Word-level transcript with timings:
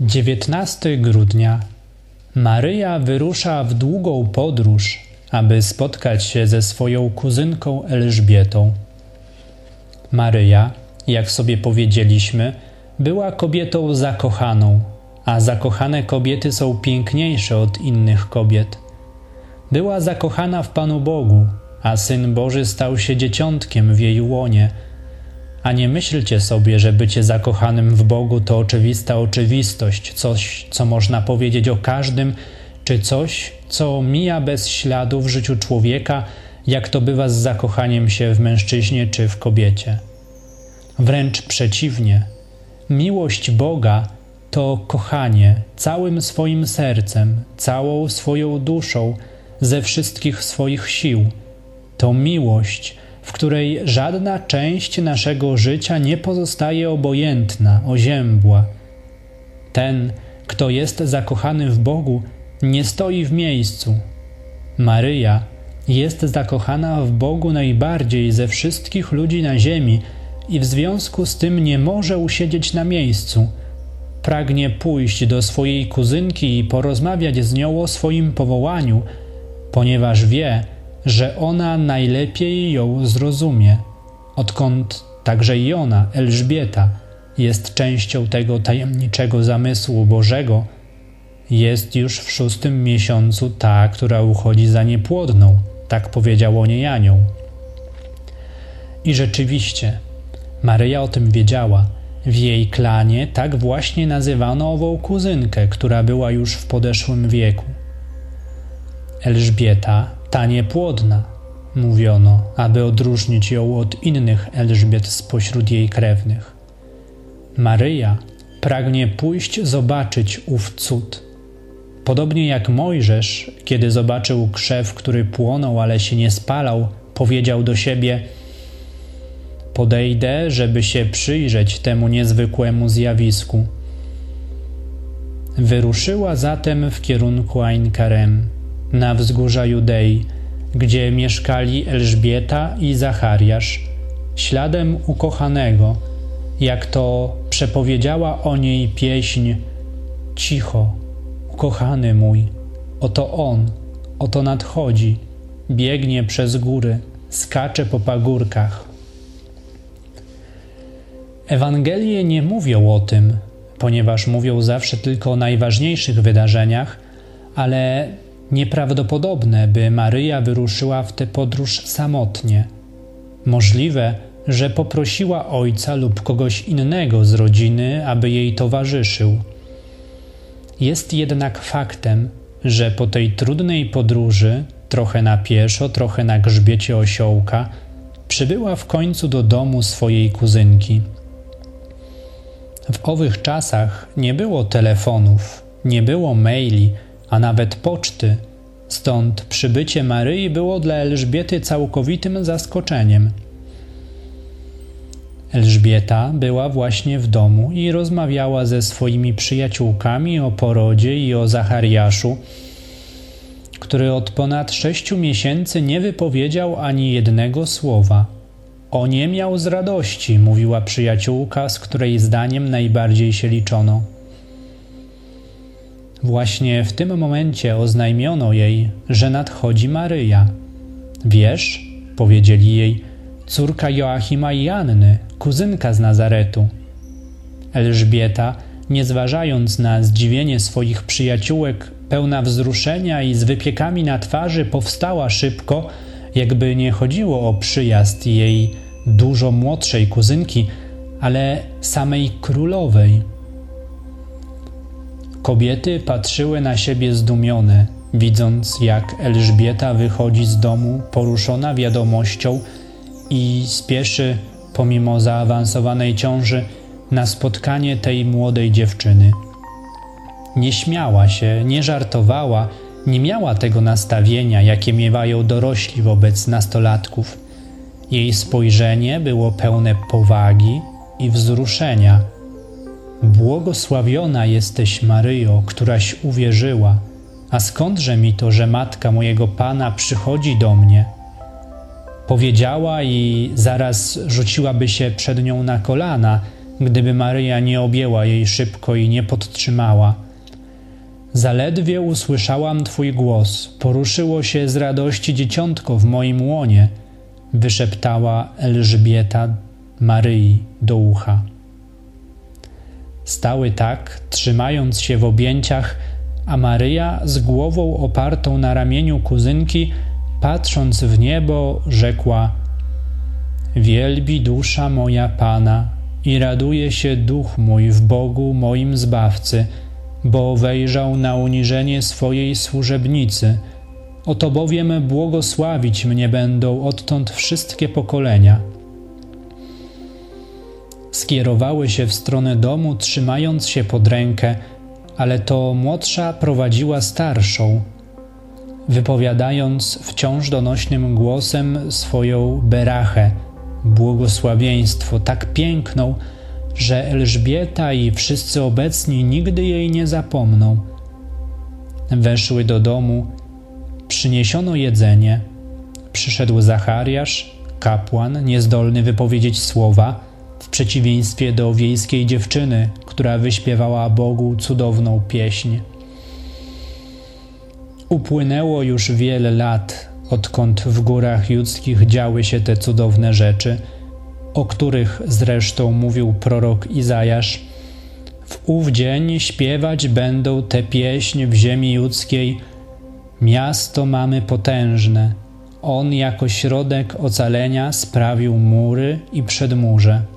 19 0.00 0.98
grudnia 0.98 1.60
Maryja 2.34 2.98
wyrusza 2.98 3.64
w 3.64 3.74
długą 3.74 4.26
podróż, 4.26 5.00
aby 5.30 5.62
spotkać 5.62 6.24
się 6.24 6.46
ze 6.46 6.62
swoją 6.62 7.10
kuzynką 7.10 7.84
Elżbietą. 7.84 8.72
Maryja, 10.12 10.70
jak 11.06 11.30
sobie 11.30 11.56
powiedzieliśmy, 11.58 12.52
była 12.98 13.32
kobietą 13.32 13.94
zakochaną, 13.94 14.80
a 15.24 15.40
zakochane 15.40 16.02
kobiety 16.02 16.52
są 16.52 16.78
piękniejsze 16.78 17.58
od 17.58 17.80
innych 17.80 18.28
kobiet. 18.28 18.78
Była 19.72 20.00
zakochana 20.00 20.62
w 20.62 20.70
Panu 20.70 21.00
Bogu, 21.00 21.46
a 21.82 21.96
Syn 21.96 22.34
Boży 22.34 22.66
stał 22.66 22.98
się 22.98 23.16
dzieciątkiem 23.16 23.94
w 23.94 24.00
jej 24.00 24.20
łonie– 24.20 24.70
a 25.64 25.72
nie 25.72 25.88
myślcie 25.88 26.40
sobie, 26.40 26.78
że 26.78 26.92
bycie 26.92 27.22
zakochanym 27.22 27.94
w 27.94 28.02
Bogu 28.02 28.40
to 28.40 28.58
oczywista 28.58 29.18
oczywistość, 29.18 30.12
coś, 30.12 30.66
co 30.70 30.84
można 30.84 31.22
powiedzieć 31.22 31.68
o 31.68 31.76
każdym, 31.76 32.34
czy 32.84 32.98
coś, 32.98 33.52
co 33.68 34.02
mija 34.02 34.40
bez 34.40 34.68
śladu 34.68 35.20
w 35.20 35.28
życiu 35.28 35.56
człowieka, 35.56 36.24
jak 36.66 36.88
to 36.88 37.00
bywa 37.00 37.28
z 37.28 37.34
zakochaniem 37.34 38.10
się 38.10 38.34
w 38.34 38.40
mężczyźnie 38.40 39.06
czy 39.06 39.28
w 39.28 39.38
kobiecie. 39.38 39.98
Wręcz 40.98 41.42
przeciwnie. 41.42 42.22
Miłość 42.90 43.50
Boga 43.50 44.08
to 44.50 44.84
kochanie 44.88 45.60
całym 45.76 46.22
swoim 46.22 46.66
sercem, 46.66 47.44
całą 47.56 48.08
swoją 48.08 48.58
duszą, 48.58 49.16
ze 49.60 49.82
wszystkich 49.82 50.44
swoich 50.44 50.90
sił. 50.90 51.26
To 51.96 52.12
miłość, 52.12 52.96
w 53.24 53.32
której 53.32 53.80
żadna 53.84 54.38
część 54.38 54.98
naszego 54.98 55.56
życia 55.56 55.98
nie 55.98 56.16
pozostaje 56.16 56.90
obojętna, 56.90 57.80
oziębła. 57.86 58.64
Ten, 59.72 60.12
kto 60.46 60.70
jest 60.70 60.98
zakochany 60.98 61.70
w 61.70 61.78
Bogu, 61.78 62.22
nie 62.62 62.84
stoi 62.84 63.24
w 63.24 63.32
miejscu. 63.32 63.98
Maryja 64.78 65.42
jest 65.88 66.20
zakochana 66.20 67.02
w 67.02 67.10
Bogu 67.10 67.52
najbardziej 67.52 68.32
ze 68.32 68.48
wszystkich 68.48 69.12
ludzi 69.12 69.42
na 69.42 69.58
ziemi 69.58 70.00
i 70.48 70.60
w 70.60 70.64
związku 70.64 71.26
z 71.26 71.36
tym 71.36 71.64
nie 71.64 71.78
może 71.78 72.18
usiedzieć 72.18 72.72
na 72.72 72.84
miejscu. 72.84 73.48
Pragnie 74.22 74.70
pójść 74.70 75.26
do 75.26 75.42
swojej 75.42 75.86
kuzynki 75.86 76.58
i 76.58 76.64
porozmawiać 76.64 77.44
z 77.44 77.54
nią 77.54 77.80
o 77.80 77.88
swoim 77.88 78.32
powołaniu, 78.32 79.02
ponieważ 79.72 80.26
wie, 80.26 80.64
że 81.06 81.36
ona 81.36 81.78
najlepiej 81.78 82.72
ją 82.72 83.06
zrozumie, 83.06 83.76
odkąd 84.36 85.04
także 85.24 85.58
i 85.58 85.74
ona, 85.74 86.06
Elżbieta, 86.12 86.88
jest 87.38 87.74
częścią 87.74 88.26
tego 88.26 88.58
tajemniczego 88.58 89.44
zamysłu 89.44 90.06
Bożego, 90.06 90.64
jest 91.50 91.96
już 91.96 92.18
w 92.18 92.30
szóstym 92.30 92.84
miesiącu 92.84 93.50
ta, 93.50 93.88
która 93.88 94.22
uchodzi 94.22 94.66
za 94.66 94.82
niepłodną, 94.82 95.58
tak 95.88 96.10
powiedział 96.10 96.60
o 96.60 96.66
niej 96.66 96.86
anioł. 96.86 97.18
I 99.04 99.14
rzeczywiście, 99.14 99.98
Maryja 100.62 101.02
o 101.02 101.08
tym 101.08 101.30
wiedziała. 101.30 101.86
W 102.26 102.36
jej 102.36 102.66
klanie 102.66 103.26
tak 103.26 103.56
właśnie 103.56 104.06
nazywano 104.06 104.72
ową 104.72 104.98
kuzynkę, 104.98 105.68
która 105.68 106.02
była 106.02 106.30
już 106.30 106.54
w 106.54 106.66
podeszłym 106.66 107.28
wieku. 107.28 107.64
Elżbieta 109.22 110.10
ta 110.34 110.46
niepłodna, 110.46 111.22
mówiono, 111.74 112.42
aby 112.56 112.84
odróżnić 112.84 113.50
ją 113.50 113.78
od 113.78 114.02
innych 114.02 114.48
Elżbiet 114.52 115.06
spośród 115.06 115.70
jej 115.70 115.88
krewnych. 115.88 116.56
Maryja 117.56 118.18
pragnie 118.60 119.08
pójść 119.08 119.62
zobaczyć 119.62 120.40
ów 120.46 120.74
cud. 120.74 121.22
Podobnie 122.04 122.46
jak 122.46 122.68
Mojżesz, 122.68 123.50
kiedy 123.64 123.90
zobaczył 123.90 124.48
krzew, 124.52 124.94
który 124.94 125.24
płonął, 125.24 125.80
ale 125.80 126.00
się 126.00 126.16
nie 126.16 126.30
spalał, 126.30 126.88
powiedział 127.14 127.62
do 127.62 127.76
siebie: 127.76 128.22
Podejdę, 129.74 130.50
żeby 130.50 130.82
się 130.82 131.04
przyjrzeć 131.04 131.78
temu 131.78 132.08
niezwykłemu 132.08 132.88
zjawisku. 132.88 133.66
Wyruszyła 135.58 136.36
zatem 136.36 136.90
w 136.90 137.00
kierunku 137.00 137.62
Ain 137.62 137.90
Karem 137.90 138.54
na 138.94 139.14
wzgórza 139.14 139.66
Judei, 139.66 140.24
gdzie 140.74 141.10
mieszkali 141.10 141.88
Elżbieta 141.88 142.76
i 142.80 142.94
Zachariasz, 142.94 143.84
śladem 144.36 144.98
ukochanego, 145.06 145.96
jak 146.60 146.86
to 146.86 147.36
przepowiedziała 147.50 148.42
o 148.42 148.56
niej 148.56 148.88
pieśń 148.88 149.54
Cicho, 150.36 150.92
ukochany 151.52 152.14
mój, 152.14 152.44
oto 153.00 153.32
on, 153.32 153.70
oto 154.18 154.42
nadchodzi, 154.42 155.16
biegnie 155.70 156.24
przez 156.24 156.56
góry, 156.56 156.98
skacze 157.28 157.86
po 157.86 158.00
pagórkach. 158.00 158.84
Ewangelie 161.48 162.24
nie 162.24 162.42
mówią 162.42 162.92
o 162.92 163.00
tym, 163.00 163.36
ponieważ 163.78 164.26
mówią 164.26 164.62
zawsze 164.62 164.96
tylko 164.96 165.32
o 165.32 165.36
najważniejszych 165.36 166.22
wydarzeniach, 166.22 166.98
ale 167.54 168.08
Nieprawdopodobne, 168.50 169.68
by 169.68 169.90
Maryja 169.90 170.40
wyruszyła 170.40 171.02
w 171.02 171.12
tę 171.12 171.26
podróż 171.26 171.86
samotnie. 171.86 172.68
Możliwe, 173.46 174.14
że 174.48 174.70
poprosiła 174.70 175.48
ojca 175.48 175.94
lub 175.94 176.22
kogoś 176.22 176.68
innego 176.68 177.24
z 177.24 177.34
rodziny, 177.34 178.06
aby 178.06 178.30
jej 178.30 178.54
towarzyszył. 178.54 179.38
Jest 180.80 181.12
jednak 181.12 181.58
faktem, 181.58 182.28
że 182.64 182.90
po 182.90 183.06
tej 183.06 183.32
trudnej 183.32 183.86
podróży, 183.86 184.64
trochę 184.88 185.22
na 185.22 185.38
pieszo, 185.38 185.88
trochę 185.88 186.24
na 186.24 186.38
grzbiecie 186.38 186.96
osiołka, 186.96 187.68
przybyła 188.28 188.76
w 188.76 188.86
końcu 188.86 189.28
do 189.28 189.42
domu 189.42 189.82
swojej 189.82 190.30
kuzynki. 190.30 191.00
W 192.92 193.08
owych 193.08 193.42
czasach 193.42 194.08
nie 194.16 194.34
było 194.34 194.64
telefonów, 194.64 195.62
nie 195.84 196.02
było 196.02 196.34
maili, 196.34 196.92
a 197.34 197.38
nawet 197.38 197.74
poczty, 197.74 198.36
stąd 198.88 199.40
przybycie 199.40 200.04
Maryi 200.04 200.50
było 200.50 200.80
dla 200.80 200.94
Elżbiety 200.94 201.60
całkowitym 201.60 202.44
zaskoczeniem. 202.44 203.30
Elżbieta 205.52 206.30
była 206.34 206.68
właśnie 206.68 207.18
w 207.18 207.26
domu 207.26 207.72
i 207.72 207.92
rozmawiała 207.92 208.66
ze 208.66 208.82
swoimi 208.82 209.34
przyjaciółkami 209.34 210.40
o 210.40 210.50
porodzie 210.50 211.18
i 211.18 211.34
o 211.34 211.48
Zachariaszu, 211.48 212.36
który 213.80 214.12
od 214.12 214.30
ponad 214.30 214.72
sześciu 214.72 215.16
miesięcy 215.16 215.82
nie 215.82 216.00
wypowiedział 216.00 216.76
ani 216.80 217.12
jednego 217.12 217.66
słowa. 217.66 218.26
O 218.90 219.06
nie 219.06 219.28
miał 219.28 219.58
z 219.58 219.66
radości, 219.66 220.38
mówiła 220.38 220.80
przyjaciółka, 220.80 221.68
z 221.68 221.78
której 221.78 222.18
zdaniem 222.18 222.70
najbardziej 222.70 223.32
się 223.32 223.48
liczono. 223.48 224.13
Właśnie 226.24 226.84
w 226.84 226.92
tym 226.92 227.18
momencie 227.18 227.76
oznajmiono 227.76 228.52
jej, 228.52 228.90
że 229.08 229.30
nadchodzi 229.30 229.88
Maryja. 229.88 230.48
Wiesz, 231.24 231.86
powiedzieli 232.16 232.76
jej, 232.76 233.04
córka 233.46 233.90
Joachima 233.90 234.52
i 234.52 234.68
Anny, 234.68 235.18
kuzynka 235.38 235.94
z 235.94 236.00
Nazaretu. 236.00 236.68
Elżbieta, 237.72 238.56
nie 238.90 239.04
zważając 239.04 239.78
na 239.78 240.02
zdziwienie 240.02 240.60
swoich 240.60 241.02
przyjaciółek, 241.02 241.90
pełna 242.08 242.42
wzruszenia 242.42 243.22
i 243.22 243.34
z 243.34 243.44
wypiekami 243.44 244.02
na 244.02 244.18
twarzy, 244.18 244.64
powstała 244.64 245.30
szybko, 245.30 245.88
jakby 246.34 246.76
nie 246.76 246.92
chodziło 246.92 247.48
o 247.48 247.54
przyjazd 247.54 248.26
jej 248.26 248.70
dużo 249.06 249.50
młodszej 249.50 250.06
kuzynki, 250.06 250.66
ale 251.20 251.58
samej 251.80 252.30
królowej 252.40 253.33
Kobiety 255.44 256.00
patrzyły 256.00 256.60
na 256.60 256.76
siebie 256.76 257.14
zdumione, 257.14 257.86
widząc 258.14 258.80
jak 258.80 259.14
Elżbieta 259.20 259.94
wychodzi 259.94 260.46
z 260.46 260.56
domu 260.58 261.02
poruszona 261.10 261.74
wiadomością 261.74 262.60
i 263.30 263.64
spieszy, 263.66 264.36
pomimo 264.74 265.20
zaawansowanej 265.20 266.14
ciąży, 266.14 266.64
na 267.10 267.26
spotkanie 267.26 267.96
tej 267.96 268.24
młodej 268.24 268.70
dziewczyny. 268.70 269.30
Nie 270.56 270.72
śmiała 270.72 271.28
się, 271.28 271.62
nie 271.64 271.82
żartowała, 271.82 272.68
nie 273.06 273.20
miała 273.20 273.54
tego 273.54 273.80
nastawienia, 273.80 274.62
jakie 274.62 274.92
miewają 274.92 275.46
dorośli 275.46 276.02
wobec 276.02 276.46
nastolatków. 276.46 277.38
Jej 278.10 278.32
spojrzenie 278.32 279.20
było 279.20 279.52
pełne 279.52 279.94
powagi 280.10 280.80
i 281.18 281.30
wzruszenia 281.30 282.33
Błogosławiona 283.24 284.46
jesteś, 284.46 285.02
Maryjo, 285.02 285.62
któraś 285.66 286.16
uwierzyła. 286.22 286.98
A 287.50 287.60
skądże 287.60 288.16
mi 288.16 288.32
to, 288.32 288.52
że 288.52 288.66
matka 288.66 289.12
mojego 289.12 289.48
Pana 289.48 289.90
przychodzi 289.90 290.58
do 290.58 290.76
mnie? 290.76 291.04
Powiedziała 292.26 293.02
i 293.02 293.50
zaraz 293.54 294.18
rzuciłaby 294.26 294.88
się 294.88 295.10
przed 295.16 295.44
nią 295.44 295.62
na 295.62 295.78
kolana, 295.78 296.40
gdyby 296.80 297.14
Maryja 297.14 297.60
nie 297.60 297.80
objęła 297.80 298.24
jej 298.24 298.46
szybko 298.46 298.94
i 298.94 299.08
nie 299.08 299.22
podtrzymała. 299.22 300.14
Zaledwie 301.32 302.00
usłyszałam 302.00 302.84
Twój 302.84 303.12
głos, 303.12 303.68
poruszyło 303.78 304.42
się 304.42 304.68
z 304.68 304.76
radości 304.76 305.34
dzieciątko 305.34 305.98
w 305.98 306.04
moim 306.04 306.42
łonie, 306.42 306.88
wyszeptała 307.52 308.48
Elżbieta 308.58 309.48
Maryi 310.00 310.58
do 310.82 310.96
ucha. 310.96 311.53
Stały 313.24 313.70
tak, 313.70 314.20
trzymając 314.30 315.00
się 315.00 315.18
w 315.18 315.24
objęciach, 315.24 315.96
a 316.46 316.56
Maryja 316.56 317.20
z 317.24 317.38
głową 317.38 317.96
opartą 317.96 318.58
na 318.58 318.74
ramieniu 318.74 319.18
kuzynki, 319.20 319.92
patrząc 320.40 321.04
w 321.04 321.18
niebo, 321.18 321.82
rzekła: 321.86 322.52
Wielbi 323.76 324.40
dusza 324.40 324.88
moja 324.88 325.28
Pana 325.28 325.88
i 326.24 326.38
raduje 326.38 326.92
się 326.92 327.16
duch 327.16 327.58
mój 327.58 327.90
w 327.90 328.00
Bogu 328.00 328.54
moim 328.54 328.96
zbawcy, 328.96 329.66
bo 330.24 330.56
wejrzał 330.56 331.16
na 331.16 331.36
uniżenie 331.36 332.02
swojej 332.02 332.54
służebnicy. 332.54 333.58
Oto 334.26 334.50
bowiem 334.50 335.08
błogosławić 335.08 336.04
mnie 336.04 336.28
będą 336.28 336.84
odtąd 336.84 337.30
wszystkie 337.30 337.88
pokolenia. 337.88 338.73
Skierowały 341.14 341.88
się 341.88 342.06
w 342.06 342.14
stronę 342.14 342.56
domu, 342.56 342.94
trzymając 342.94 343.68
się 343.68 343.84
pod 343.84 344.08
rękę, 344.08 344.56
ale 345.16 345.38
to 345.38 345.74
młodsza 345.74 346.32
prowadziła 346.32 347.00
starszą, 347.00 347.82
wypowiadając 348.88 349.98
wciąż 350.02 350.50
donośnym 350.50 351.14
głosem 351.14 351.92
swoją 351.92 352.60
berachę, 352.64 353.30
błogosławieństwo 353.84 355.20
tak 355.20 355.52
piękną, 355.52 356.14
że 356.74 357.08
Elżbieta 357.08 357.92
i 357.92 358.10
wszyscy 358.10 358.62
obecni 358.62 359.24
nigdy 359.24 359.64
jej 359.64 359.90
nie 359.90 360.06
zapomną. 360.06 360.76
Weszły 362.10 362.64
do 362.64 362.80
domu, 362.80 363.26
przyniesiono 364.08 364.74
jedzenie. 364.74 365.40
Przyszedł 366.12 366.60
Zachariasz, 366.60 367.56
kapłan, 367.80 368.44
niezdolny 368.44 369.02
wypowiedzieć 369.02 369.62
słowa, 369.62 370.33
przeciwieństwie 370.74 371.52
do 371.52 371.74
wiejskiej 371.74 372.26
dziewczyny, 372.26 372.88
która 373.06 373.38
wyśpiewała 373.38 374.10
Bogu 374.10 374.56
cudowną 374.56 375.20
pieśń. 375.28 375.78
Upłynęło 378.08 378.82
już 378.82 379.12
wiele 379.12 379.50
lat, 379.50 380.08
odkąd 380.30 380.80
w 380.80 381.00
górach 381.00 381.50
judzkich 381.50 382.06
działy 382.06 382.44
się 382.44 382.60
te 382.60 382.76
cudowne 382.76 383.34
rzeczy, 383.34 383.76
o 384.54 384.64
których 384.64 385.22
zresztą 385.26 385.92
mówił 385.92 386.32
prorok 386.32 386.86
Izajasz. 386.90 387.60
W 388.46 388.60
ów 388.66 388.88
dzień 388.88 389.40
śpiewać 389.40 390.08
będą 390.08 390.62
tę 390.62 390.82
pieśń 390.82 391.46
w 391.46 391.54
ziemi 391.54 391.92
judzkiej. 391.92 392.60
Miasto 393.40 394.06
mamy 394.06 394.42
potężne. 394.42 395.34
On 395.82 396.12
jako 396.12 396.48
środek 396.48 397.16
ocalenia 397.20 397.92
sprawił 397.92 398.56
mury 398.56 399.18
i 399.32 399.42
przedmurze. 399.42 400.33